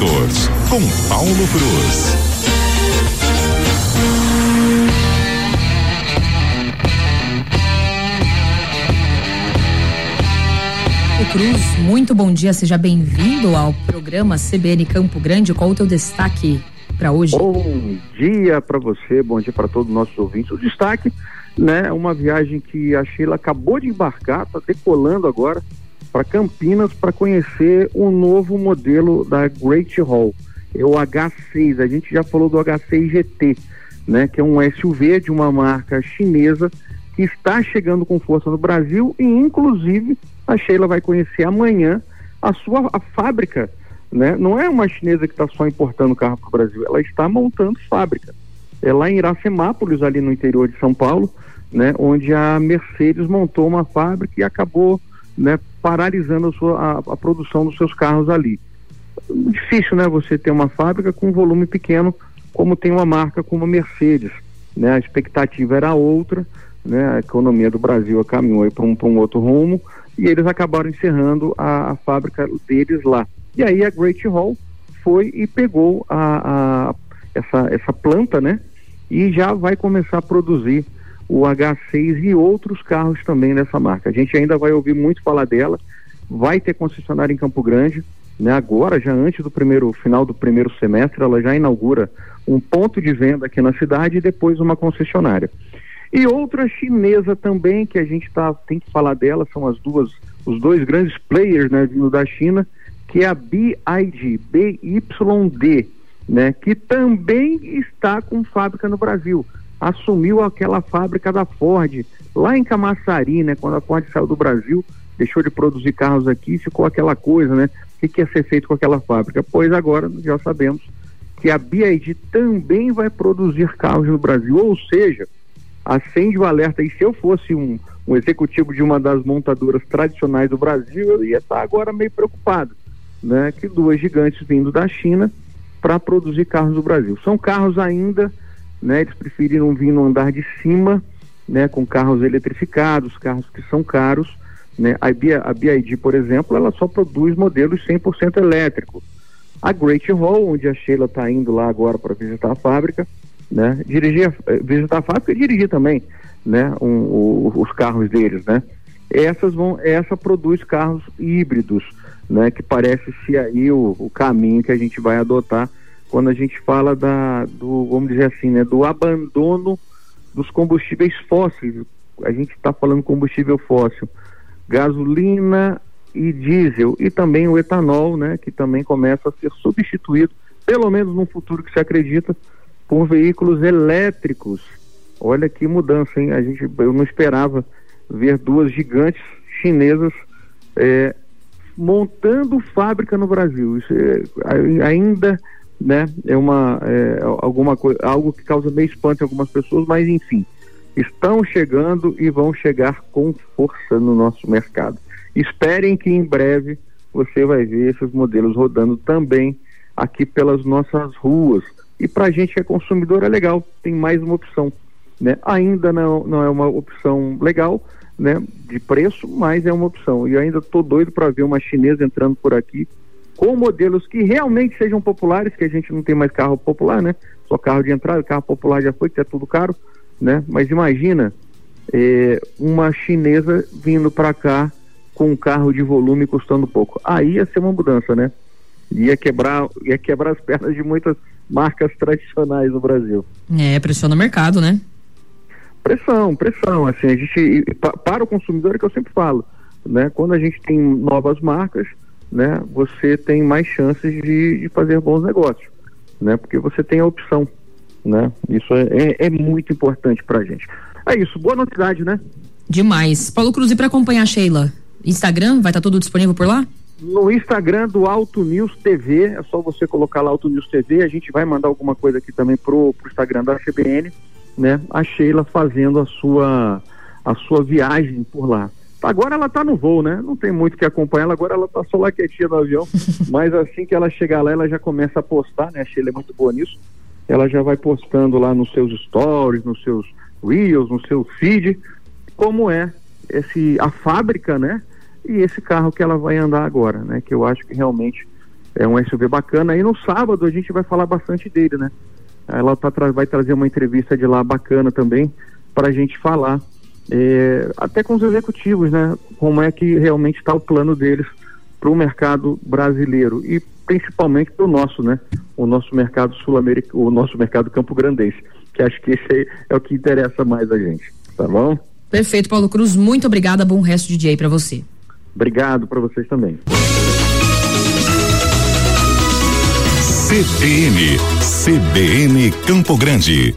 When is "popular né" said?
226.58-227.14